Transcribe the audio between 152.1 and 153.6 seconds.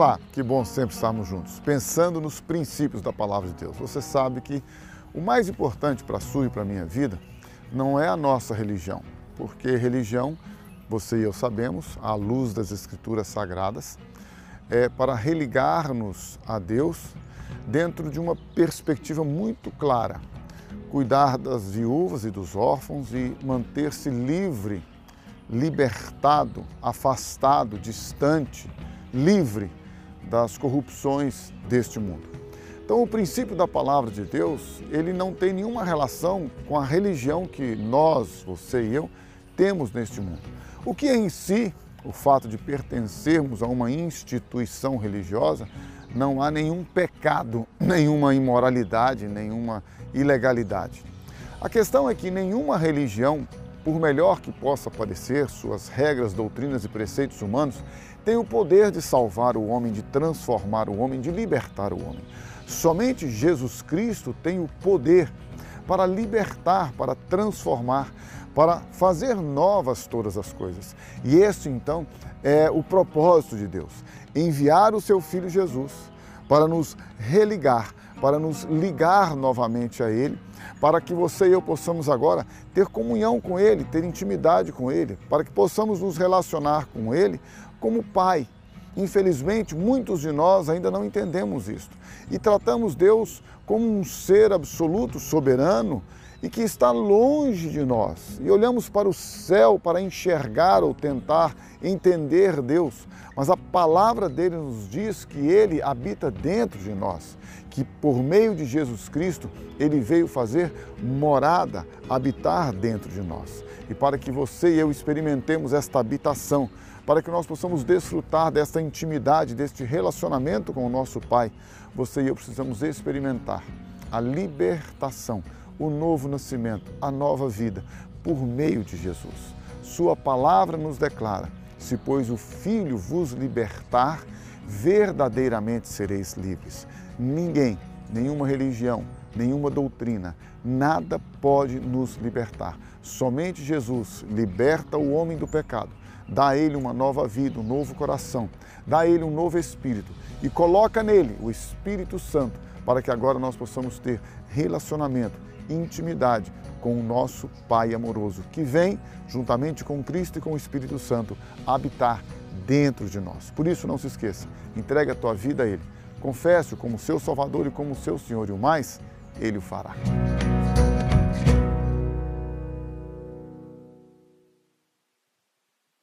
Santo para que agora nós